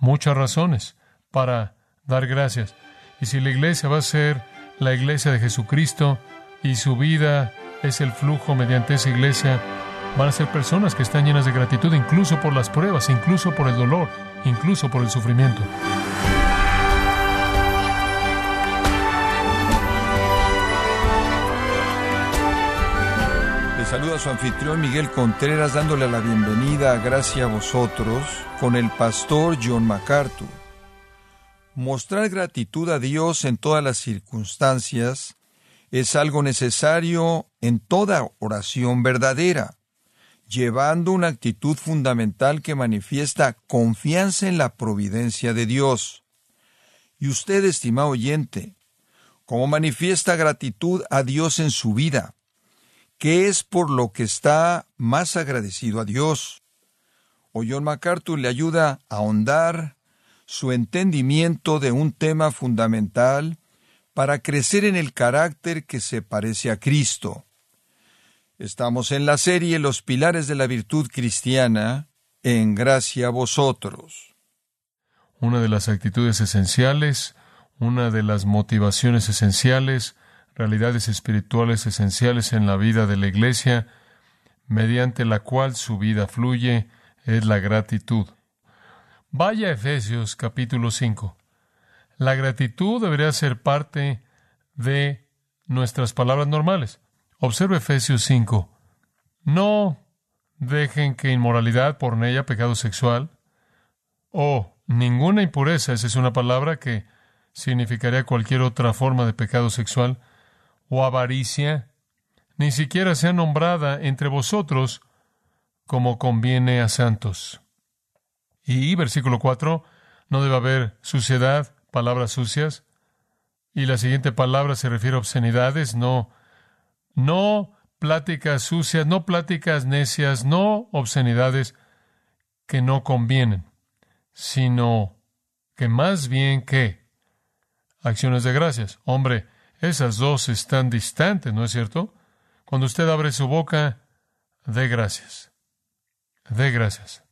[0.00, 0.96] muchas razones
[1.30, 1.74] para
[2.06, 2.74] dar gracias.
[3.20, 4.42] Y si la iglesia va a ser
[4.78, 6.18] la iglesia de Jesucristo
[6.62, 9.60] y su vida es el flujo mediante esa iglesia,
[10.18, 13.68] van a ser personas que están llenas de gratitud incluso por las pruebas, incluso por
[13.68, 14.08] el dolor,
[14.44, 15.62] incluso por el sufrimiento.
[23.90, 28.22] Saluda su anfitrión Miguel Contreras dándole la bienvenida a Gracia a vosotros
[28.60, 30.46] con el pastor John MacArthur.
[31.74, 35.34] Mostrar gratitud a Dios en todas las circunstancias
[35.90, 39.76] es algo necesario en toda oración verdadera,
[40.46, 46.22] llevando una actitud fundamental que manifiesta confianza en la providencia de Dios.
[47.18, 48.76] Y usted, estimado oyente,
[49.44, 52.36] ¿cómo manifiesta gratitud a Dios en su vida?
[53.20, 56.62] ¿Qué es por lo que está más agradecido a Dios?
[57.52, 59.98] O John MacArthur le ayuda a ahondar
[60.46, 63.58] su entendimiento de un tema fundamental
[64.14, 67.44] para crecer en el carácter que se parece a Cristo.
[68.58, 72.08] Estamos en la serie Los pilares de la virtud cristiana,
[72.42, 74.34] en gracia a vosotros.
[75.40, 77.36] Una de las actitudes esenciales,
[77.78, 80.16] una de las motivaciones esenciales,
[80.60, 83.86] realidades espirituales esenciales en la vida de la Iglesia,
[84.66, 86.86] mediante la cual su vida fluye,
[87.24, 88.26] es la gratitud.
[89.30, 91.34] Vaya a Efesios capítulo 5.
[92.18, 94.22] La gratitud debería ser parte
[94.74, 95.26] de
[95.64, 97.00] nuestras palabras normales.
[97.38, 98.68] Observe Efesios 5.
[99.44, 99.96] No
[100.58, 103.30] dejen que inmoralidad, pornella, pecado sexual
[104.30, 107.06] o ninguna impureza, esa es una palabra que
[107.52, 110.20] significaría cualquier otra forma de pecado sexual,
[110.90, 111.88] o avaricia,
[112.58, 115.00] ni siquiera sea nombrada entre vosotros
[115.86, 117.62] como conviene a santos.
[118.64, 119.82] Y versículo 4,
[120.28, 122.84] no debe haber suciedad, palabras sucias.
[123.72, 126.30] Y la siguiente palabra se refiere a obscenidades, no,
[127.14, 131.74] no pláticas sucias, no pláticas necias, no obscenidades
[132.66, 133.64] que no convienen,
[134.32, 135.16] sino
[135.76, 137.06] que más bien que
[138.02, 138.98] acciones de gracias.
[139.04, 139.46] Hombre,
[139.80, 142.14] esas dos están distantes, ¿no es cierto?
[142.64, 143.98] Cuando usted abre su boca,
[144.64, 145.52] dé gracias.
[146.48, 147.24] Dé gracias.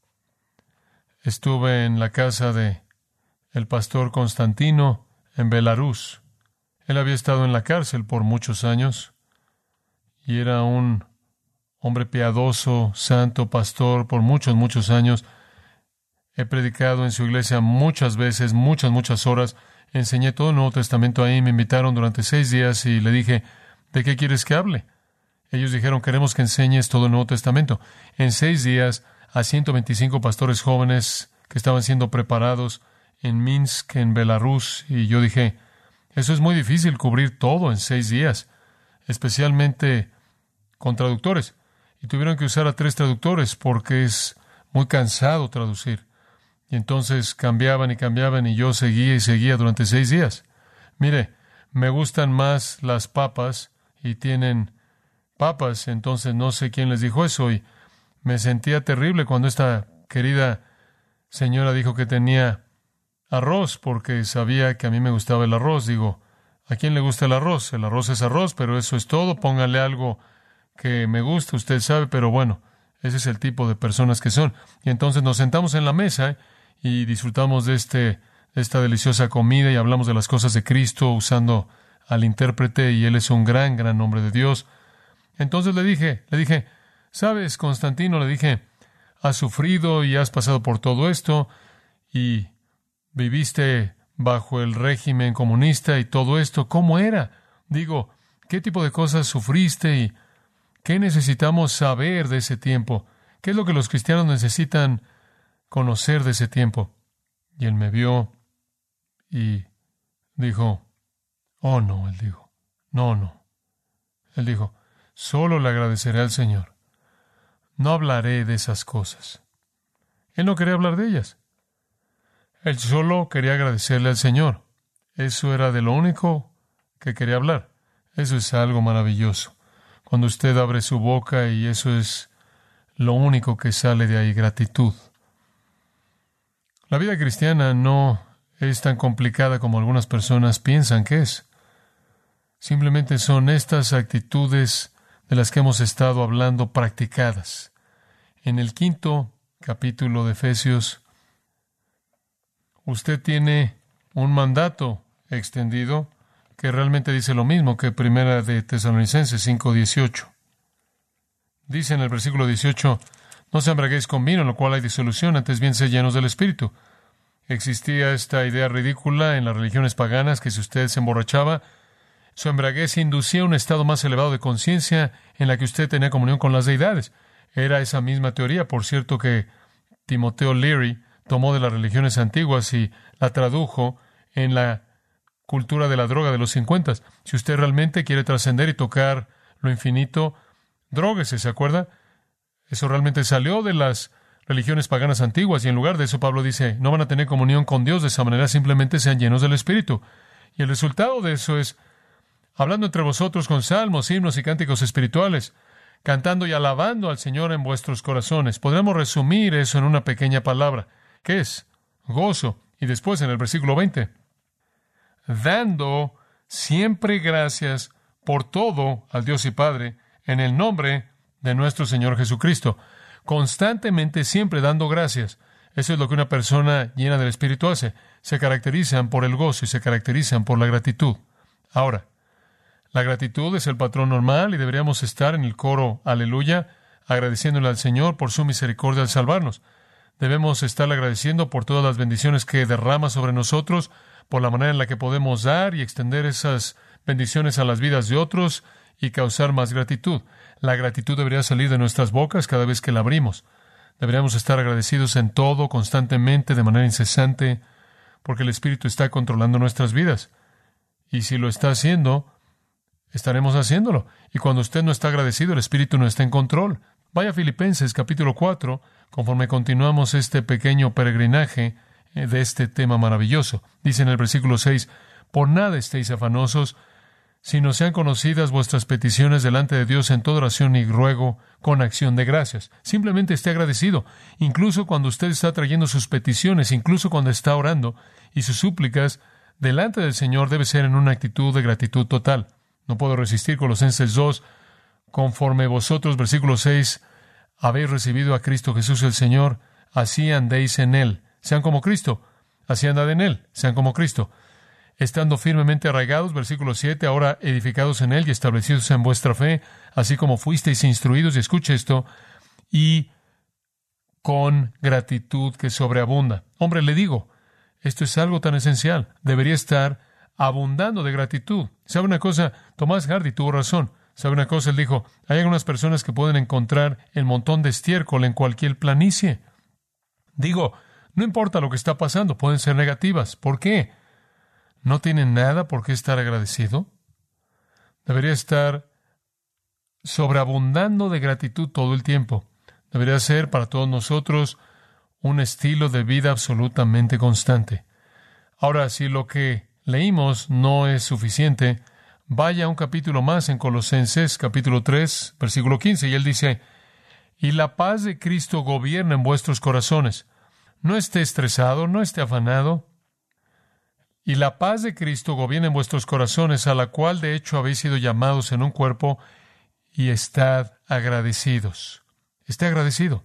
[1.22, 2.82] Estuve en la casa de
[3.52, 6.22] el pastor Constantino en Belarus.
[6.86, 9.14] Él había estado en la cárcel por muchos años
[10.24, 11.04] y era un
[11.78, 15.24] hombre piadoso, santo, pastor por muchos, muchos años.
[16.34, 19.56] He predicado en su iglesia muchas veces, muchas, muchas horas.
[19.92, 21.42] Enseñé todo el Nuevo Testamento ahí.
[21.42, 23.42] Me invitaron durante seis días y le dije,
[23.92, 24.84] ¿de qué quieres que hable?
[25.50, 27.80] Ellos dijeron, queremos que enseñes todo el Nuevo Testamento.
[28.16, 32.82] En seis días a 125 pastores jóvenes que estaban siendo preparados
[33.20, 35.58] en Minsk, en Belarus, y yo dije,
[36.14, 38.48] eso es muy difícil cubrir todo en seis días,
[39.06, 40.10] especialmente
[40.76, 41.54] con traductores.
[42.02, 44.36] Y tuvieron que usar a tres traductores porque es
[44.72, 46.07] muy cansado traducir.
[46.70, 50.44] Y entonces cambiaban y cambiaban y yo seguía y seguía durante seis días.
[50.98, 51.34] Mire,
[51.70, 53.70] me gustan más las papas
[54.02, 54.72] y tienen
[55.36, 57.64] papas, entonces no sé quién les dijo eso y
[58.22, 60.64] me sentía terrible cuando esta querida
[61.30, 62.64] señora dijo que tenía
[63.30, 65.86] arroz porque sabía que a mí me gustaba el arroz.
[65.86, 66.20] Digo,
[66.66, 67.72] ¿a quién le gusta el arroz?
[67.72, 69.36] El arroz es arroz, pero eso es todo.
[69.36, 70.18] Póngale algo
[70.76, 72.60] que me gusta, usted sabe, pero bueno,
[73.00, 74.54] ese es el tipo de personas que son.
[74.82, 76.36] Y entonces nos sentamos en la mesa
[76.82, 78.20] y disfrutamos de este
[78.60, 81.68] esta deliciosa comida y hablamos de las cosas de Cristo usando
[82.06, 84.66] al intérprete y él es un gran, gran hombre de Dios.
[85.36, 86.66] Entonces le dije, le dije,
[87.10, 88.62] sabes, Constantino, le dije,
[89.20, 91.48] has sufrido y has pasado por todo esto
[92.12, 92.48] y
[93.12, 97.30] viviste bajo el régimen comunista y todo esto, ¿cómo era?
[97.68, 98.10] Digo,
[98.48, 100.12] ¿qué tipo de cosas sufriste y
[100.82, 103.06] qué necesitamos saber de ese tiempo?
[103.40, 105.02] ¿Qué es lo que los cristianos necesitan
[105.68, 106.94] conocer de ese tiempo?
[107.58, 108.32] Y él me vio
[109.30, 109.64] y
[110.34, 110.86] dijo,
[111.60, 112.52] oh no, él dijo,
[112.90, 113.44] no, no.
[114.34, 114.74] Él dijo,
[115.14, 116.74] solo le agradeceré al Señor.
[117.76, 119.42] No hablaré de esas cosas.
[120.34, 121.38] Él no quería hablar de ellas.
[122.62, 124.62] Él solo quería agradecerle al Señor.
[125.14, 126.52] Eso era de lo único
[126.98, 127.70] que quería hablar.
[128.16, 129.56] Eso es algo maravilloso.
[130.04, 132.30] Cuando usted abre su boca y eso es
[132.96, 134.94] lo único que sale de ahí, gratitud.
[136.88, 138.22] La vida cristiana no
[138.60, 141.46] es tan complicada como algunas personas piensan que es.
[142.58, 144.94] Simplemente son estas actitudes
[145.28, 147.72] de las que hemos estado hablando practicadas.
[148.42, 149.30] En el quinto
[149.60, 151.02] capítulo de Efesios
[152.86, 153.76] usted tiene
[154.14, 156.08] un mandato extendido
[156.56, 160.32] que realmente dice lo mismo que Primera de Tesalonicenses 5:18.
[161.66, 162.98] Dice en el versículo 18,
[163.52, 166.24] no se embraguéis con vino, en lo cual hay disolución, antes bien se llenos del
[166.24, 166.72] Espíritu.
[167.46, 171.62] Existía esta idea ridícula en las religiones paganas que si usted se emborrachaba,
[172.34, 176.38] su embraguez inducía un estado más elevado de conciencia en la que usted tenía comunión
[176.38, 177.12] con las deidades.
[177.54, 179.46] Era esa misma teoría, por cierto, que
[180.06, 183.98] Timoteo Leary tomó de las religiones antiguas y la tradujo
[184.34, 184.82] en la
[185.46, 186.92] cultura de la droga de los 50.
[187.24, 189.28] Si usted realmente quiere trascender y tocar
[189.60, 190.34] lo infinito,
[190.90, 191.88] Dróguese, ¿se acuerda?
[192.68, 194.10] Eso realmente salió de las
[194.46, 197.64] religiones paganas antiguas y en lugar de eso Pablo dice, no van a tener comunión
[197.64, 200.02] con Dios de esa manera, simplemente sean llenos del Espíritu.
[200.54, 201.76] Y el resultado de eso es,
[202.54, 205.54] hablando entre vosotros con salmos, himnos y cánticos espirituales,
[206.02, 208.58] cantando y alabando al Señor en vuestros corazones.
[208.58, 210.88] Podremos resumir eso en una pequeña palabra.
[211.22, 211.66] ¿Qué es?
[212.06, 212.58] Gozo.
[212.80, 214.08] Y después en el versículo 20,
[215.26, 216.14] dando
[216.46, 217.90] siempre gracias
[218.24, 221.08] por todo al Dios y Padre, en el nombre
[221.40, 222.76] de nuestro Señor Jesucristo,
[223.24, 225.38] constantemente siempre dando gracias.
[225.74, 227.94] Eso es lo que una persona llena del Espíritu hace.
[228.20, 231.16] Se caracterizan por el gozo y se caracterizan por la gratitud.
[231.72, 232.06] Ahora,
[232.90, 236.68] la gratitud es el patrón normal y deberíamos estar en el coro aleluya,
[237.06, 239.62] agradeciéndole al Señor por su misericordia al salvarnos.
[240.18, 243.90] Debemos estar agradeciendo por todas las bendiciones que derrama sobre nosotros,
[244.28, 246.76] por la manera en la que podemos dar y extender esas
[247.06, 248.64] bendiciones a las vidas de otros,
[249.00, 250.22] y causar más gratitud.
[250.60, 253.44] La gratitud debería salir de nuestras bocas cada vez que la abrimos.
[254.00, 257.60] Deberíamos estar agradecidos en todo, constantemente, de manera incesante,
[258.22, 260.30] porque el Espíritu está controlando nuestras vidas.
[261.10, 262.26] Y si lo está haciendo,
[263.12, 264.06] estaremos haciéndolo.
[264.32, 266.80] Y cuando usted no está agradecido, el Espíritu no está en control.
[267.12, 271.76] Vaya Filipenses capítulo 4, conforme continuamos este pequeño peregrinaje
[272.14, 273.62] eh, de este tema maravilloso.
[273.82, 274.88] Dice en el versículo 6,
[275.30, 276.76] por nada estéis afanosos,
[277.40, 282.16] sino sean conocidas vuestras peticiones delante de Dios en toda oración y ruego con acción
[282.16, 282.70] de gracias.
[282.82, 284.04] Simplemente esté agradecido,
[284.38, 287.94] incluso cuando usted está trayendo sus peticiones, incluso cuando está orando,
[288.34, 289.20] y sus súplicas
[289.58, 292.48] delante del Señor debe ser en una actitud de gratitud total.
[292.86, 294.42] No puedo resistir Colosenses 2,
[295.10, 297.02] conforme vosotros, versículo 6,
[297.58, 299.58] habéis recibido a Cristo Jesús el Señor,
[299.92, 301.22] así andéis en Él.
[301.40, 302.22] Sean como Cristo,
[302.66, 304.30] así andad en Él, sean como Cristo
[304.98, 309.62] estando firmemente arraigados, versículo 7, ahora edificados en él y establecidos en vuestra fe,
[309.94, 312.04] así como fuisteis instruidos, y escuche esto,
[312.70, 313.10] y
[314.22, 316.44] con gratitud que sobreabunda.
[316.58, 317.28] Hombre, le digo,
[317.80, 320.00] esto es algo tan esencial, debería estar
[320.36, 321.68] abundando de gratitud.
[321.86, 322.52] ¿Sabe una cosa?
[322.76, 323.92] Tomás Hardy tuvo razón.
[324.14, 324.70] ¿Sabe una cosa?
[324.70, 329.40] Él dijo, hay algunas personas que pueden encontrar el montón de estiércol en cualquier planicie.
[330.34, 330.72] Digo,
[331.14, 333.36] no importa lo que está pasando, pueden ser negativas.
[333.36, 333.92] ¿Por qué?
[334.82, 336.86] ¿No tiene nada por qué estar agradecido?
[338.04, 338.88] Debería estar
[340.04, 342.44] sobreabundando de gratitud todo el tiempo.
[342.90, 344.58] Debería ser para todos nosotros
[345.20, 347.84] un estilo de vida absolutamente constante.
[348.56, 351.82] Ahora, si lo que leímos no es suficiente,
[352.26, 356.60] vaya un capítulo más en Colosenses, capítulo 3, versículo 15, y él dice,
[357.36, 360.26] y la paz de Cristo gobierna en vuestros corazones.
[360.80, 362.86] No esté estresado, no esté afanado,
[364.28, 367.78] y la paz de Cristo gobierna en vuestros corazones, a la cual de hecho habéis
[367.78, 369.18] sido llamados en un cuerpo,
[369.90, 372.02] y estad agradecidos.
[372.44, 373.24] Esté agradecido.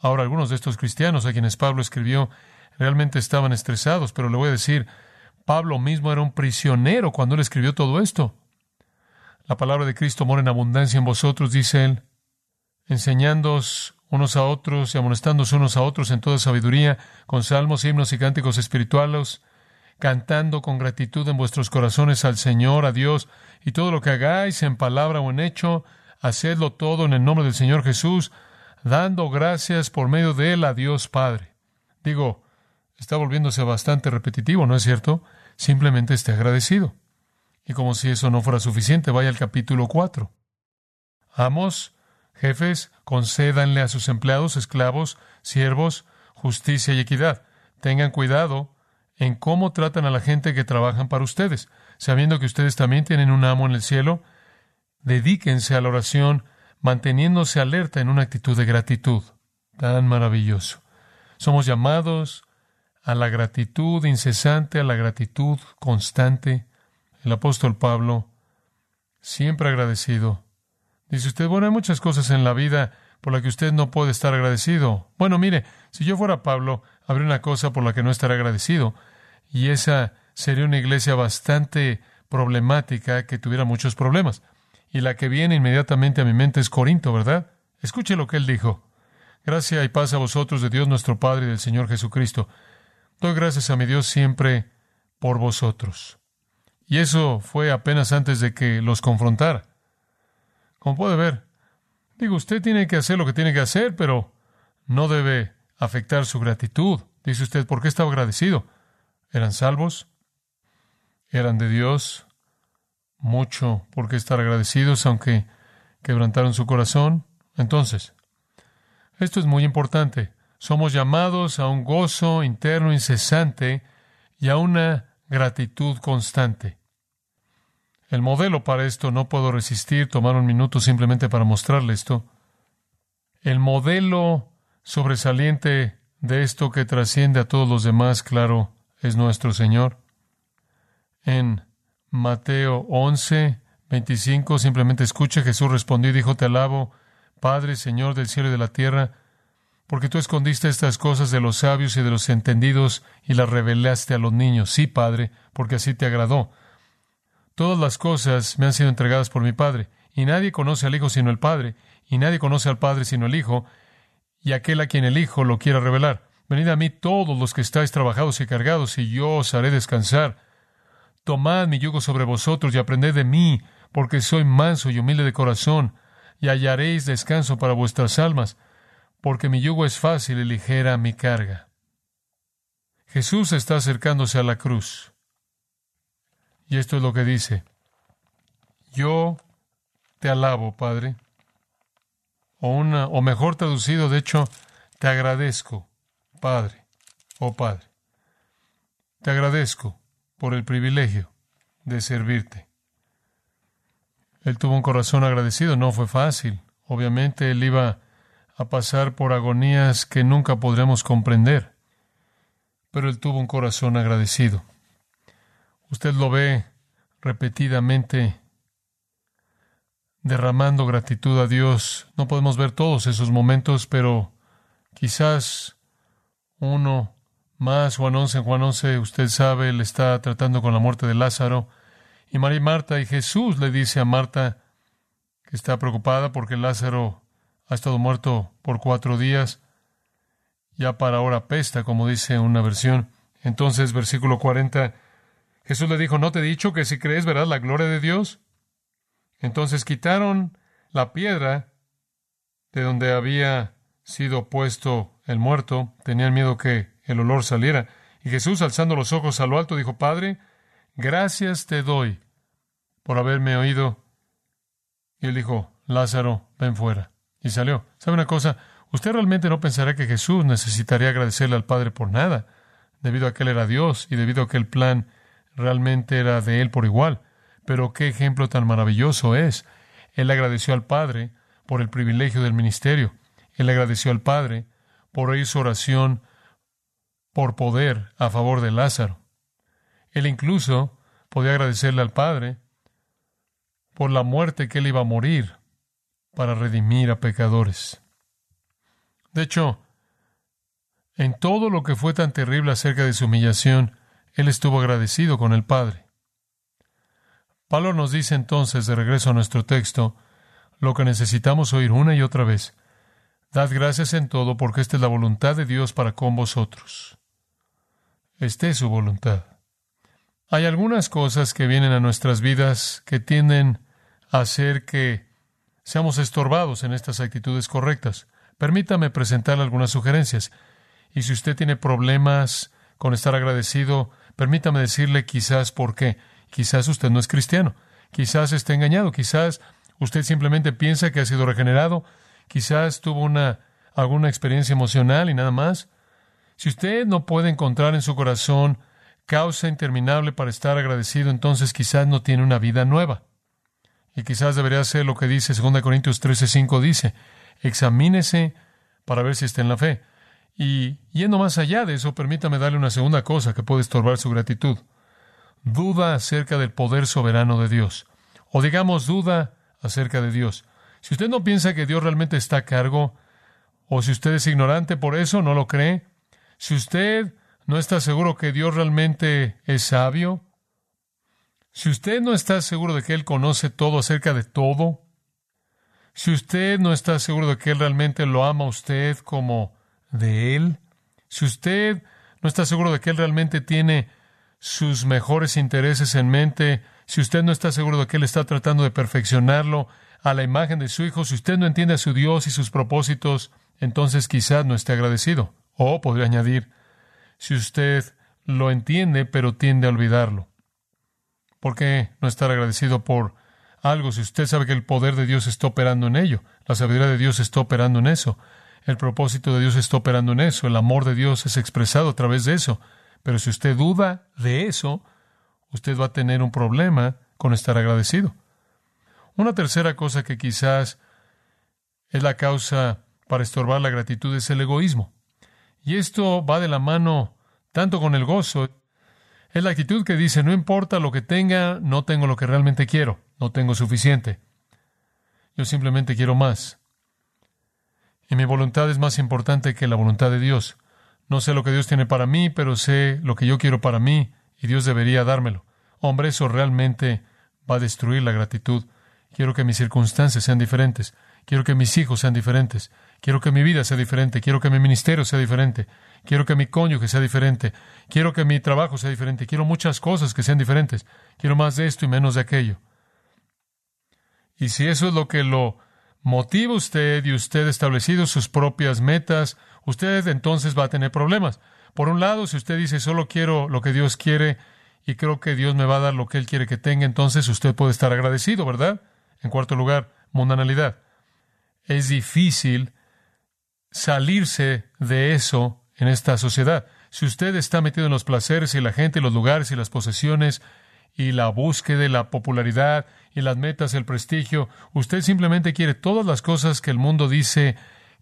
[0.00, 2.30] Ahora, algunos de estos cristianos a quienes Pablo escribió
[2.78, 4.86] realmente estaban estresados, pero le voy a decir,
[5.44, 8.34] Pablo mismo era un prisionero cuando él escribió todo esto.
[9.44, 12.04] La palabra de Cristo mora en abundancia en vosotros, dice él,
[12.86, 18.14] enseñándoos unos a otros y amonestándoos unos a otros en toda sabiduría, con salmos, himnos
[18.14, 19.42] y cánticos espirituales,
[19.98, 23.28] cantando con gratitud en vuestros corazones al Señor, a Dios,
[23.64, 25.84] y todo lo que hagáis en palabra o en hecho,
[26.20, 28.32] hacedlo todo en el nombre del Señor Jesús,
[28.84, 31.54] dando gracias por medio de él a Dios Padre.
[32.04, 32.42] Digo,
[32.96, 35.22] está volviéndose bastante repetitivo, ¿no es cierto?
[35.56, 36.94] Simplemente esté agradecido.
[37.64, 40.30] Y como si eso no fuera suficiente, vaya al capítulo 4.
[41.34, 41.94] Amos,
[42.34, 47.42] jefes, concédanle a sus empleados, esclavos, siervos, justicia y equidad.
[47.80, 48.74] Tengan cuidado
[49.18, 51.68] en cómo tratan a la gente que trabajan para ustedes.
[51.98, 54.22] Sabiendo que ustedes también tienen un amo en el cielo,
[55.00, 56.44] dedíquense a la oración,
[56.80, 59.22] manteniéndose alerta en una actitud de gratitud.
[59.76, 60.82] Tan maravilloso.
[61.36, 62.44] Somos llamados
[63.02, 66.66] a la gratitud incesante, a la gratitud constante.
[67.24, 68.28] El apóstol Pablo,
[69.20, 70.44] siempre agradecido.
[71.08, 74.10] Dice usted, bueno, hay muchas cosas en la vida por las que usted no puede
[74.10, 75.08] estar agradecido.
[75.18, 78.94] Bueno, mire, si yo fuera Pablo, habría una cosa por la que no estará agradecido,
[79.50, 84.42] y esa sería una iglesia bastante problemática que tuviera muchos problemas.
[84.90, 87.50] Y la que viene inmediatamente a mi mente es Corinto, ¿verdad?
[87.80, 88.84] Escuche lo que él dijo.
[89.44, 92.48] Gracia y paz a vosotros de Dios nuestro Padre y del Señor Jesucristo.
[93.20, 94.70] Doy gracias a mi Dios siempre
[95.18, 96.18] por vosotros.
[96.86, 99.64] Y eso fue apenas antes de que los confrontara.
[100.78, 101.47] Como puede ver,
[102.18, 104.32] digo, usted tiene que hacer lo que tiene que hacer, pero
[104.86, 107.00] no debe afectar su gratitud.
[107.24, 108.66] Dice usted, ¿por qué estaba agradecido?
[109.30, 110.08] ¿Eran salvos?
[111.30, 112.26] ¿Eran de Dios?
[113.18, 115.46] Mucho por qué estar agradecidos, aunque
[116.02, 117.26] quebrantaron su corazón.
[117.56, 118.14] Entonces,
[119.18, 120.32] esto es muy importante.
[120.58, 123.82] Somos llamados a un gozo interno incesante
[124.38, 126.77] y a una gratitud constante.
[128.08, 132.24] El modelo para esto, no puedo resistir tomar un minuto simplemente para mostrarle esto.
[133.42, 134.48] El modelo
[134.82, 138.72] sobresaliente de esto que trasciende a todos los demás, claro,
[139.02, 139.98] es nuestro Señor.
[141.22, 141.66] En
[142.10, 143.60] Mateo 11,
[143.90, 146.92] 25, simplemente escuche, Jesús respondió y dijo, te alabo,
[147.40, 149.12] Padre, Señor del cielo y de la tierra,
[149.86, 154.14] porque tú escondiste estas cosas de los sabios y de los entendidos y las revelaste
[154.14, 154.70] a los niños.
[154.70, 156.50] Sí, Padre, porque así te agradó.
[157.58, 161.08] Todas las cosas me han sido entregadas por mi Padre, y nadie conoce al Hijo
[161.08, 161.74] sino el Padre,
[162.06, 163.64] y nadie conoce al Padre sino el Hijo,
[164.40, 166.22] y aquel a quien el Hijo lo quiera revelar.
[166.48, 170.36] Venid a mí todos los que estáis trabajados y cargados, y yo os haré descansar.
[171.24, 173.60] Tomad mi yugo sobre vosotros y aprended de mí,
[173.90, 175.94] porque soy manso y humilde de corazón,
[176.40, 178.56] y hallaréis descanso para vuestras almas
[179.20, 181.68] porque mi yugo es fácil y ligera mi carga.
[183.06, 185.12] Jesús está acercándose a la cruz.
[186.68, 187.64] Y esto es lo que dice.
[188.92, 189.38] Yo
[190.18, 191.16] te alabo, Padre.
[192.60, 194.44] O una, o mejor traducido, de hecho,
[194.98, 195.88] te agradezco,
[196.40, 196.84] Padre,
[197.38, 197.86] oh Padre.
[199.22, 199.98] Te agradezco
[200.36, 201.30] por el privilegio
[201.84, 202.68] de servirte.
[204.42, 206.60] Él tuvo un corazón agradecido, no fue fácil.
[206.84, 207.98] Obviamente él iba
[208.56, 211.74] a pasar por agonías que nunca podremos comprender.
[212.90, 214.64] Pero él tuvo un corazón agradecido.
[215.90, 216.66] Usted lo ve
[217.20, 218.40] repetidamente
[220.22, 222.08] derramando gratitud a Dios.
[222.16, 224.32] No podemos ver todos esos momentos, pero
[224.94, 225.76] quizás
[226.58, 227.14] uno
[227.56, 231.68] más, Juan 11, Juan 11, usted sabe, él está tratando con la muerte de Lázaro.
[232.30, 234.58] Y María y Marta y Jesús le dice a Marta
[235.44, 237.22] que está preocupada porque Lázaro
[237.66, 239.60] ha estado muerto por cuatro días,
[240.76, 243.10] ya para ahora pesta, como dice una versión.
[243.42, 244.94] Entonces, versículo 40,
[245.68, 248.40] Jesús le dijo, ¿no te he dicho que si crees verás la gloria de Dios?
[249.38, 250.56] Entonces quitaron
[250.92, 251.74] la piedra
[252.72, 257.86] de donde había sido puesto el muerto, tenían miedo que el olor saliera.
[258.24, 260.38] Y Jesús, alzando los ojos a lo alto, dijo, Padre,
[260.96, 262.18] gracias te doy
[263.02, 264.02] por haberme oído.
[265.20, 267.10] Y él dijo, Lázaro, ven fuera
[267.42, 267.84] y salió.
[267.98, 268.56] ¿Sabe una cosa?
[268.90, 272.46] Usted realmente no pensará que Jesús necesitaría agradecerle al Padre por nada,
[273.02, 275.08] debido a que Él era Dios y debido a que el plan
[275.58, 277.20] realmente era de Él por igual.
[277.64, 279.66] Pero qué ejemplo tan maravilloso es.
[280.14, 281.32] Él agradeció al Padre
[281.66, 283.12] por el privilegio del ministerio.
[283.52, 284.66] Él agradeció al Padre
[285.12, 286.22] por oír su oración
[287.32, 289.20] por poder a favor de Lázaro.
[290.12, 290.98] Él incluso
[291.28, 292.58] podía agradecerle al Padre
[293.94, 295.56] por la muerte que él iba a morir
[296.34, 298.00] para redimir a pecadores.
[299.32, 299.82] De hecho,
[301.16, 303.97] en todo lo que fue tan terrible acerca de su humillación,
[304.38, 306.06] él estuvo agradecido con el Padre.
[307.66, 310.14] Pablo nos dice entonces, de regreso a nuestro texto,
[310.78, 312.74] lo que necesitamos oír una y otra vez.
[313.52, 317.18] Dad gracias en todo porque esta es la voluntad de Dios para con vosotros.
[318.38, 319.44] Esta es su voluntad.
[320.48, 323.80] Hay algunas cosas que vienen a nuestras vidas que tienden
[324.30, 325.26] a hacer que
[325.82, 328.28] seamos estorbados en estas actitudes correctas.
[328.56, 330.52] Permítame presentarle algunas sugerencias.
[331.12, 336.16] Y si usted tiene problemas con estar agradecido, permítame decirle quizás por qué.
[336.50, 337.74] Quizás usted no es cristiano.
[338.12, 339.10] Quizás esté engañado.
[339.10, 339.60] Quizás
[339.98, 342.04] usted simplemente piensa que ha sido regenerado.
[342.46, 343.58] Quizás tuvo una
[343.96, 345.88] alguna experiencia emocional y nada más.
[346.54, 348.78] Si usted no puede encontrar en su corazón
[349.26, 353.24] causa interminable para estar agradecido, entonces quizás no tiene una vida nueva.
[354.14, 357.12] Y quizás debería ser lo que dice 2 Corintios 13:5 dice,
[357.60, 358.54] examínese
[359.04, 360.00] para ver si está en la fe.
[360.58, 364.28] Y yendo más allá de eso, permítame darle una segunda cosa que puede estorbar su
[364.28, 364.76] gratitud.
[365.62, 368.06] Duda acerca del poder soberano de Dios.
[368.50, 370.64] O digamos, duda acerca de Dios.
[371.00, 373.14] Si usted no piensa que Dios realmente está a cargo,
[373.86, 376.06] o si usted es ignorante por eso, no lo cree,
[376.60, 377.36] Si usted
[377.66, 380.44] no está seguro que Dios realmente es sabio,
[381.70, 385.04] si usted no está seguro de que Él conoce todo acerca de todo,
[386.14, 389.77] si usted no está seguro de que Él realmente lo ama a usted como
[390.10, 390.78] de Él,
[391.28, 392.02] si usted
[392.42, 394.08] no está seguro de que Él realmente tiene
[394.58, 398.82] sus mejores intereses en mente, si usted no está seguro de que Él está tratando
[398.82, 399.88] de perfeccionarlo
[400.22, 402.70] a la imagen de su Hijo, si usted no entiende a su Dios y sus
[402.70, 405.54] propósitos, entonces quizás no esté agradecido.
[405.74, 406.70] O podría añadir,
[407.38, 408.04] si usted
[408.44, 410.48] lo entiende pero tiende a olvidarlo.
[411.60, 413.34] ¿Por qué no estar agradecido por
[413.82, 416.42] algo si usted sabe que el poder de Dios está operando en ello?
[416.66, 418.38] La sabiduría de Dios está operando en eso.
[418.88, 420.66] El propósito de Dios está operando en eso.
[420.66, 422.80] El amor de Dios es expresado a través de eso.
[423.22, 425.04] Pero si usted duda de eso,
[425.70, 428.34] usted va a tener un problema con estar agradecido.
[429.36, 430.98] Una tercera cosa que quizás
[432.08, 435.12] es la causa para estorbar la gratitud es el egoísmo.
[435.82, 437.36] Y esto va de la mano
[437.72, 438.70] tanto con el gozo.
[439.52, 442.86] Es la actitud que dice, no importa lo que tenga, no tengo lo que realmente
[442.86, 444.40] quiero, no tengo suficiente.
[445.58, 446.77] Yo simplemente quiero más.
[448.28, 450.76] Y mi voluntad es más importante que la voluntad de Dios.
[451.28, 453.98] No sé lo que Dios tiene para mí, pero sé lo que yo quiero para
[453.98, 455.64] mí, y Dios debería dármelo.
[456.00, 457.22] Hombre, eso realmente
[457.70, 458.86] va a destruir la gratitud.
[459.32, 461.14] Quiero que mis circunstancias sean diferentes.
[461.44, 462.90] Quiero que mis hijos sean diferentes.
[463.20, 464.40] Quiero que mi vida sea diferente.
[464.40, 465.86] Quiero que mi ministerio sea diferente.
[466.24, 467.72] Quiero que mi cónyuge sea diferente.
[468.08, 469.46] Quiero que mi trabajo sea diferente.
[469.46, 471.06] Quiero muchas cosas que sean diferentes.
[471.38, 472.80] Quiero más de esto y menos de aquello.
[474.56, 475.78] Y si eso es lo que lo
[476.22, 479.56] motiva usted y usted establecido sus propias metas,
[479.86, 481.60] usted entonces va a tener problemas.
[481.94, 484.58] Por un lado, si usted dice solo quiero lo que Dios quiere
[485.06, 487.48] y creo que Dios me va a dar lo que Él quiere que tenga, entonces
[487.48, 489.02] usted puede estar agradecido, ¿verdad?
[489.40, 490.98] En cuarto lugar, mundanalidad.
[491.84, 492.92] Es difícil
[493.90, 496.86] salirse de eso en esta sociedad.
[497.10, 500.60] Si usted está metido en los placeres y la gente, los lugares y las posesiones
[501.18, 503.04] y la búsqueda de la popularidad
[503.34, 507.74] y las metas, el prestigio, usted simplemente quiere todas las cosas que el mundo dice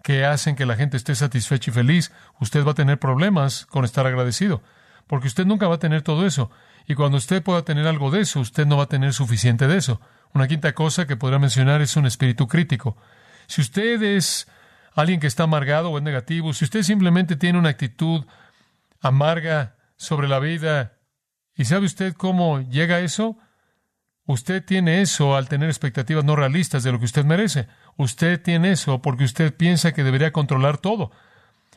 [0.03, 3.85] que hacen que la gente esté satisfecha y feliz, usted va a tener problemas con
[3.85, 4.63] estar agradecido,
[5.07, 6.51] porque usted nunca va a tener todo eso.
[6.89, 9.77] Y cuando usted pueda tener algo de eso, usted no va a tener suficiente de
[9.77, 10.01] eso.
[10.33, 12.97] Una quinta cosa que podría mencionar es un espíritu crítico.
[13.47, 14.49] Si usted es
[14.95, 18.25] alguien que está amargado o es negativo, si usted simplemente tiene una actitud
[19.03, 20.96] amarga sobre la vida,
[21.57, 23.39] ¿y sabe usted cómo llega eso?
[24.27, 27.69] Usted tiene eso al tener expectativas no realistas de lo que usted merece.
[27.97, 31.13] Usted tiene eso porque usted piensa que debería controlar todo.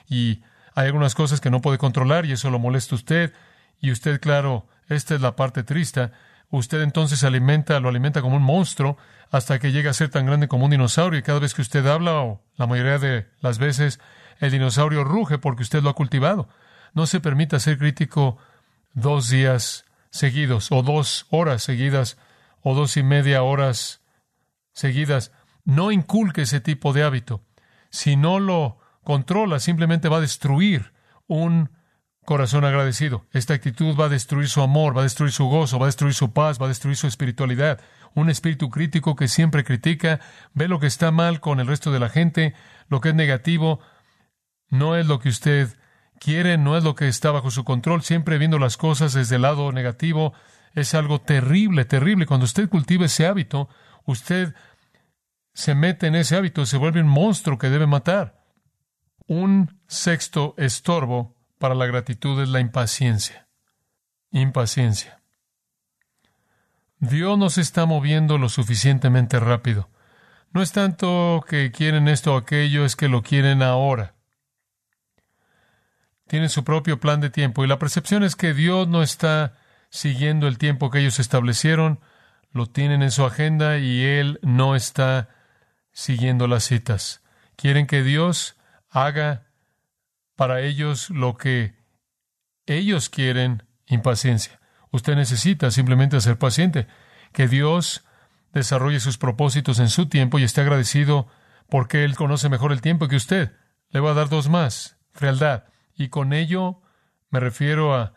[0.07, 0.41] Y
[0.73, 3.33] hay algunas cosas que no puede controlar y eso lo molesta a usted.
[3.79, 6.09] Y usted, claro, esta es la parte triste.
[6.49, 8.97] Usted entonces alimenta, lo alimenta como un monstruo
[9.29, 11.85] hasta que llega a ser tan grande como un dinosaurio y cada vez que usted
[11.85, 13.99] habla, o la mayoría de las veces,
[14.39, 16.49] el dinosaurio ruge porque usted lo ha cultivado.
[16.95, 18.39] No se permita ser crítico
[18.93, 22.17] dos días seguidos o dos horas seguidas
[22.61, 24.01] o dos y media horas
[24.73, 25.31] seguidas.
[25.65, 27.43] No inculque ese tipo de hábito.
[27.89, 30.93] Si no lo controla, simplemente va a destruir
[31.27, 31.71] un
[32.25, 33.25] corazón agradecido.
[33.31, 36.13] Esta actitud va a destruir su amor, va a destruir su gozo, va a destruir
[36.13, 37.81] su paz, va a destruir su espiritualidad.
[38.13, 40.19] Un espíritu crítico que siempre critica,
[40.53, 42.53] ve lo que está mal con el resto de la gente,
[42.87, 43.79] lo que es negativo,
[44.69, 45.75] no es lo que usted
[46.19, 49.43] quiere, no es lo que está bajo su control, siempre viendo las cosas desde el
[49.43, 50.33] lado negativo,
[50.75, 52.25] es algo terrible, terrible.
[52.25, 53.69] Cuando usted cultiva ese hábito,
[54.05, 54.53] usted
[55.53, 58.43] se mete en ese hábito, se vuelve un monstruo que debe matar.
[59.27, 63.47] Un sexto estorbo para la gratitud es la impaciencia.
[64.31, 65.21] Impaciencia.
[66.99, 69.89] Dios no se está moviendo lo suficientemente rápido.
[70.51, 74.15] No es tanto que quieren esto o aquello, es que lo quieren ahora.
[76.29, 79.55] Tienen su propio plan de tiempo y la percepción es que Dios no está
[79.89, 82.01] siguiendo el tiempo que ellos establecieron,
[82.51, 85.29] lo tienen en su agenda y Él no está
[85.91, 87.23] siguiendo las citas.
[87.55, 88.57] Quieren que Dios
[88.91, 89.47] haga
[90.35, 91.73] para ellos lo que
[92.67, 94.59] ellos quieren, impaciencia.
[94.91, 96.85] Usted necesita simplemente ser paciente,
[97.33, 98.05] que Dios
[98.53, 101.27] desarrolle sus propósitos en su tiempo y esté agradecido
[101.69, 103.51] porque Él conoce mejor el tiempo que usted.
[103.89, 105.63] Le voy a dar dos más, frialdad.
[105.99, 106.81] Y con ello
[107.29, 108.13] me refiero a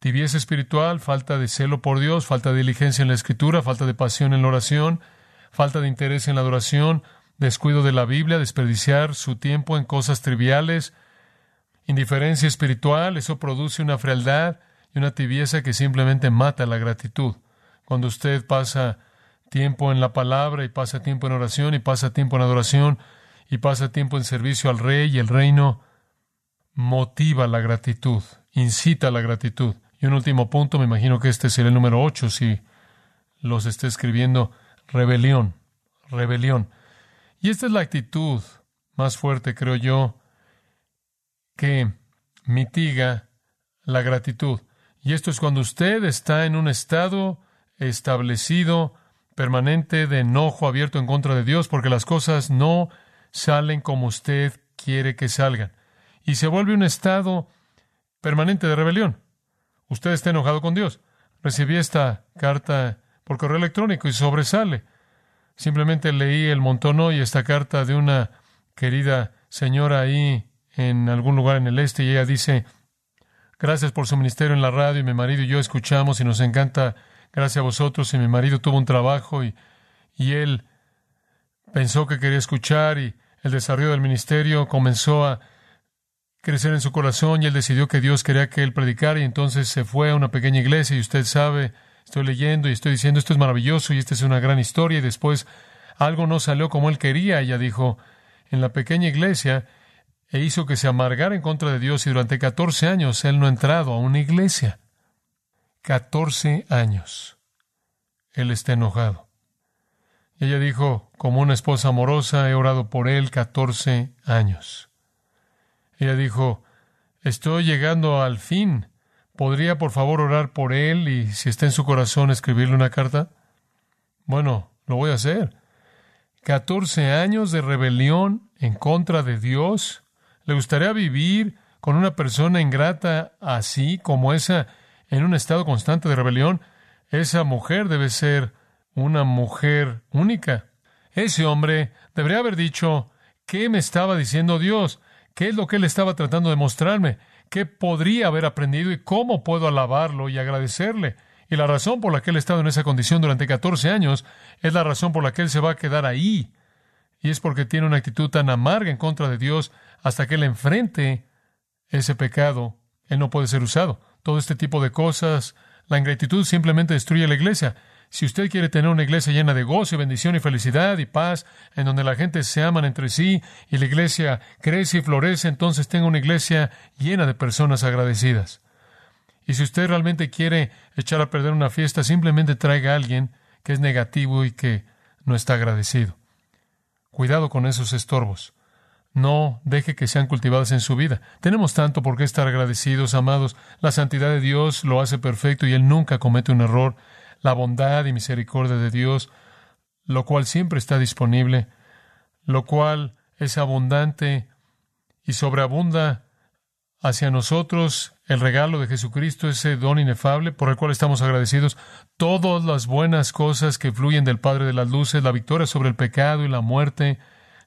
[0.00, 3.94] tibieza espiritual, falta de celo por Dios, falta de diligencia en la escritura, falta de
[3.94, 5.00] pasión en la oración,
[5.52, 7.04] falta de interés en la adoración,
[7.38, 10.92] descuido de la Biblia, desperdiciar su tiempo en cosas triviales,
[11.86, 14.58] indiferencia espiritual, eso produce una frialdad
[14.92, 17.36] y una tibieza que simplemente mata la gratitud.
[17.84, 18.98] Cuando usted pasa
[19.50, 22.98] tiempo en la palabra y pasa tiempo en oración y pasa tiempo en adoración
[23.48, 25.84] y pasa tiempo en servicio al rey y el reino,
[26.80, 29.76] motiva la gratitud, incita la gratitud.
[30.00, 32.60] Y un último punto, me imagino que este será el número 8 si
[33.40, 34.50] los esté escribiendo,
[34.88, 35.54] rebelión,
[36.08, 36.70] rebelión.
[37.40, 38.42] Y esta es la actitud
[38.96, 40.18] más fuerte, creo yo,
[41.56, 41.92] que
[42.44, 43.28] mitiga
[43.84, 44.60] la gratitud.
[45.02, 47.40] Y esto es cuando usted está en un estado
[47.76, 48.94] establecido,
[49.34, 52.88] permanente, de enojo abierto en contra de Dios, porque las cosas no
[53.32, 55.72] salen como usted quiere que salgan.
[56.24, 57.48] Y se vuelve un estado
[58.20, 59.20] permanente de rebelión.
[59.88, 61.00] Usted está enojado con Dios.
[61.42, 64.84] Recibí esta carta por correo electrónico y sobresale.
[65.56, 68.30] Simplemente leí el montón hoy esta carta de una
[68.74, 72.64] querida señora ahí en algún lugar en el este y ella dice,
[73.58, 76.40] gracias por su ministerio en la radio y mi marido y yo escuchamos y nos
[76.40, 76.94] encanta,
[77.32, 79.54] gracias a vosotros y mi marido tuvo un trabajo y,
[80.14, 80.64] y él
[81.72, 85.40] pensó que quería escuchar y el desarrollo del ministerio comenzó a
[86.40, 89.68] crecer en su corazón y él decidió que Dios quería que él predicara y entonces
[89.68, 91.72] se fue a una pequeña iglesia y usted sabe,
[92.04, 95.02] estoy leyendo y estoy diciendo esto es maravilloso y esta es una gran historia y
[95.02, 95.46] después
[95.96, 97.40] algo no salió como él quería.
[97.40, 97.98] Ella dijo,
[98.50, 99.66] en la pequeña iglesia
[100.30, 103.46] e hizo que se amargara en contra de Dios y durante 14 años él no
[103.46, 104.78] ha entrado a una iglesia.
[105.82, 107.38] 14 años.
[108.32, 109.28] Él está enojado.
[110.38, 114.89] Y ella dijo, como una esposa amorosa, he orado por él 14 años.
[116.00, 116.64] Ella dijo,
[117.20, 118.88] estoy llegando al fin.
[119.36, 123.30] ¿Podría por favor orar por él y si está en su corazón escribirle una carta?
[124.24, 125.54] Bueno, lo voy a hacer.
[126.42, 130.02] Catorce años de rebelión en contra de Dios.
[130.44, 134.68] ¿Le gustaría vivir con una persona ingrata así como esa
[135.08, 136.62] en un estado constante de rebelión?
[137.10, 138.54] Esa mujer debe ser
[138.94, 140.64] una mujer única.
[141.12, 143.10] Ese hombre debería haber dicho,
[143.44, 144.98] ¿qué me estaba diciendo Dios?
[145.40, 147.16] ¿Qué es lo que él estaba tratando de mostrarme?
[147.48, 151.16] ¿Qué podría haber aprendido y cómo puedo alabarlo y agradecerle?
[151.48, 154.26] Y la razón por la que él ha estado en esa condición durante 14 años
[154.60, 156.52] es la razón por la que él se va a quedar ahí.
[157.22, 159.72] Y es porque tiene una actitud tan amarga en contra de Dios
[160.02, 161.26] hasta que él enfrente
[161.88, 162.76] ese pecado.
[163.08, 163.98] Él no puede ser usado.
[164.22, 165.54] Todo este tipo de cosas,
[165.86, 167.76] la ingratitud simplemente destruye la iglesia.
[168.12, 171.46] Si usted quiere tener una iglesia llena de gozo, bendición y felicidad y paz,
[171.76, 175.86] en donde la gente se aman entre sí y la iglesia crece y florece, entonces
[175.86, 178.62] tenga una iglesia llena de personas agradecidas.
[179.46, 183.30] Y si usted realmente quiere echar a perder una fiesta, simplemente traiga a alguien
[183.62, 184.84] que es negativo y que
[185.24, 186.16] no está agradecido.
[187.12, 188.54] Cuidado con esos estorbos.
[189.12, 191.20] No deje que sean cultivadas en su vida.
[191.40, 193.56] Tenemos tanto por qué estar agradecidos, amados.
[193.80, 196.96] La santidad de Dios lo hace perfecto y Él nunca comete un error
[197.40, 199.30] la bondad y misericordia de Dios,
[200.04, 201.68] lo cual siempre está disponible,
[202.44, 204.48] lo cual es abundante
[205.24, 206.26] y sobreabunda
[207.00, 211.78] hacia nosotros el regalo de Jesucristo, ese don inefable por el cual estamos agradecidos,
[212.16, 215.96] todas las buenas cosas que fluyen del Padre de las Luces, la victoria sobre el
[215.96, 217.18] pecado y la muerte,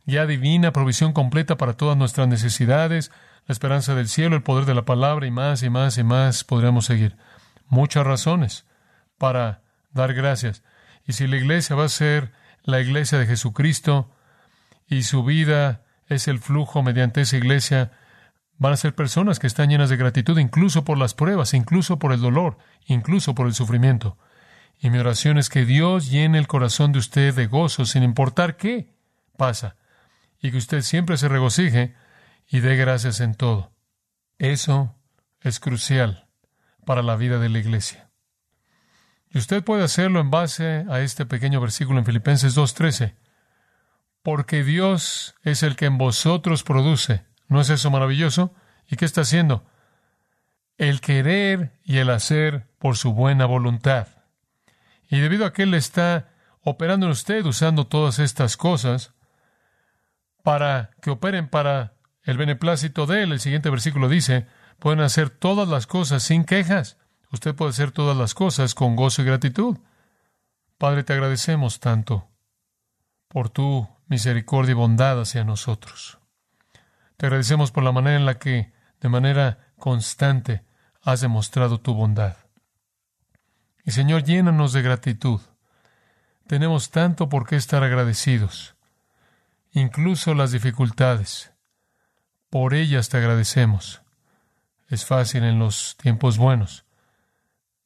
[0.05, 3.11] ya divina, provisión completa para todas nuestras necesidades,
[3.47, 6.43] la esperanza del cielo, el poder de la palabra y más y más y más
[6.43, 7.17] podríamos seguir.
[7.67, 8.65] Muchas razones
[9.17, 9.62] para
[9.93, 10.63] dar gracias.
[11.05, 12.31] Y si la iglesia va a ser
[12.63, 14.11] la iglesia de Jesucristo
[14.87, 17.91] y su vida es el flujo mediante esa iglesia,
[18.57, 22.13] van a ser personas que están llenas de gratitud incluso por las pruebas, incluso por
[22.13, 24.17] el dolor, incluso por el sufrimiento.
[24.79, 28.57] Y mi oración es que Dios llene el corazón de usted de gozo sin importar
[28.57, 28.93] qué
[29.37, 29.75] pasa,
[30.41, 31.95] y que usted siempre se regocije
[32.47, 33.71] y dé gracias en todo.
[34.37, 34.95] Eso
[35.41, 36.27] es crucial
[36.85, 38.02] para la vida de la iglesia.
[39.33, 43.15] Y usted puede hacerlo en base a este pequeño versículo en Filipenses 2.13.
[44.21, 47.25] Porque Dios es el que en vosotros produce.
[47.47, 48.53] ¿No es eso maravilloso?
[48.87, 49.65] ¿Y qué está haciendo?
[50.77, 54.07] El querer y el hacer por su buena voluntad.
[55.09, 56.29] Y debido a que Él está
[56.61, 59.13] operando en usted usando todas estas cosas
[60.43, 64.45] para que operen para el beneplácito de Él, el siguiente versículo dice,
[64.77, 66.97] pueden hacer todas las cosas sin quejas
[67.33, 69.79] Usted puede hacer todas las cosas con gozo y gratitud.
[70.77, 72.29] Padre, te agradecemos tanto
[73.27, 76.19] por tu misericordia y bondad hacia nosotros.
[77.17, 80.63] Te agradecemos por la manera en la que, de manera constante,
[81.01, 82.37] has demostrado tu bondad.
[83.83, 85.41] Y Señor, llénanos de gratitud.
[86.45, 88.75] Tenemos tanto por qué estar agradecidos,
[89.71, 91.51] incluso las dificultades.
[92.51, 94.03] Por ellas te agradecemos.
[94.87, 96.85] Es fácil en los tiempos buenos.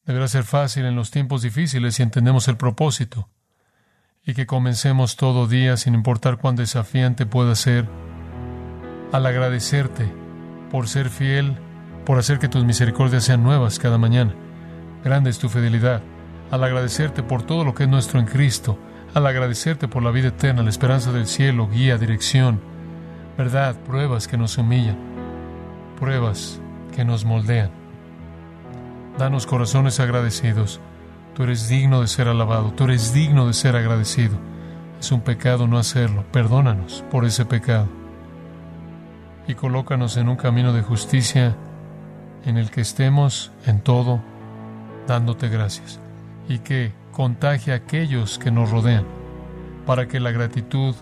[0.07, 3.27] Deberá ser fácil en los tiempos difíciles si entendemos el propósito
[4.25, 7.87] y que comencemos todo día, sin importar cuán desafiante pueda ser,
[9.11, 10.09] al agradecerte
[10.71, 11.57] por ser fiel,
[12.05, 14.33] por hacer que tus misericordias sean nuevas cada mañana.
[15.03, 16.01] Grande es tu fidelidad.
[16.51, 18.79] Al agradecerte por todo lo que es nuestro en Cristo,
[19.13, 22.61] al agradecerte por la vida eterna, la esperanza del cielo, guía, dirección,
[23.37, 24.97] verdad, pruebas que nos humillan,
[25.99, 26.61] pruebas
[26.95, 27.86] que nos moldean.
[29.17, 30.79] Danos corazones agradecidos.
[31.35, 34.37] Tú eres digno de ser alabado, tú eres digno de ser agradecido.
[34.99, 36.23] Es un pecado no hacerlo.
[36.31, 37.87] Perdónanos por ese pecado.
[39.47, 41.55] Y colócanos en un camino de justicia
[42.45, 44.21] en el que estemos en todo
[45.07, 45.99] dándote gracias
[46.47, 49.05] y que contagie a aquellos que nos rodean
[49.85, 50.95] para que la gratitud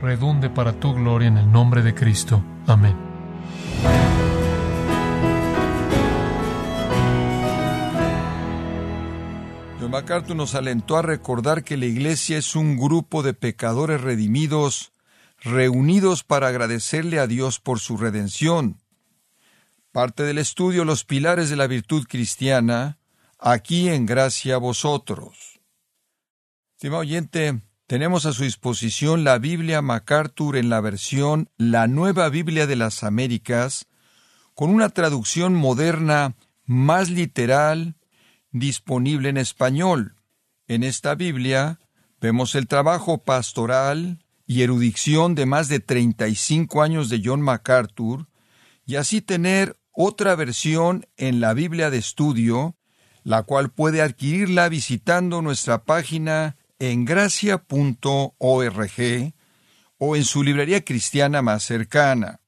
[0.00, 2.42] redunde para tu gloria en el nombre de Cristo.
[2.66, 2.94] Amén.
[9.88, 14.92] MacArthur nos alentó a recordar que la iglesia es un grupo de pecadores redimidos
[15.40, 18.80] reunidos para agradecerle a Dios por su redención.
[19.90, 22.98] Parte del estudio Los pilares de la virtud cristiana,
[23.38, 25.60] aquí en gracia a vosotros.
[26.74, 32.66] Estimado oyente, tenemos a su disposición la Biblia MacArthur en la versión La Nueva Biblia
[32.66, 33.86] de las Américas,
[34.54, 37.97] con una traducción moderna más literal,
[38.50, 40.16] disponible en español.
[40.66, 41.80] En esta Biblia
[42.20, 48.28] vemos el trabajo pastoral y erudición de más de 35 años de John MacArthur,
[48.86, 52.76] y así tener otra versión en la Biblia de estudio,
[53.24, 57.62] la cual puede adquirirla visitando nuestra página en gracia.org
[59.98, 62.40] o en su librería cristiana más cercana.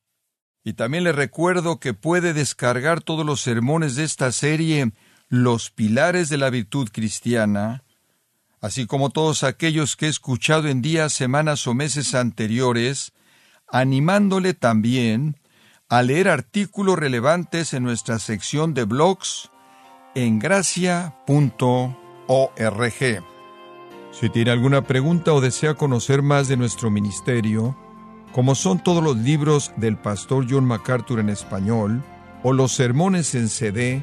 [0.65, 4.93] Y también le recuerdo que puede descargar todos los sermones de esta serie
[5.33, 7.85] Los Pilares de la Virtud Cristiana,
[8.61, 13.13] así como todos aquellos que he escuchado en días, semanas o meses anteriores,
[13.69, 15.37] animándole también
[15.89, 19.53] a leer artículos relevantes en nuestra sección de blogs
[20.17, 21.15] en gracia.org.
[24.11, 27.79] Si tiene alguna pregunta o desea conocer más de nuestro ministerio,
[28.33, 32.03] como son todos los libros del pastor John MacArthur en español,
[32.43, 34.03] o los sermones en CD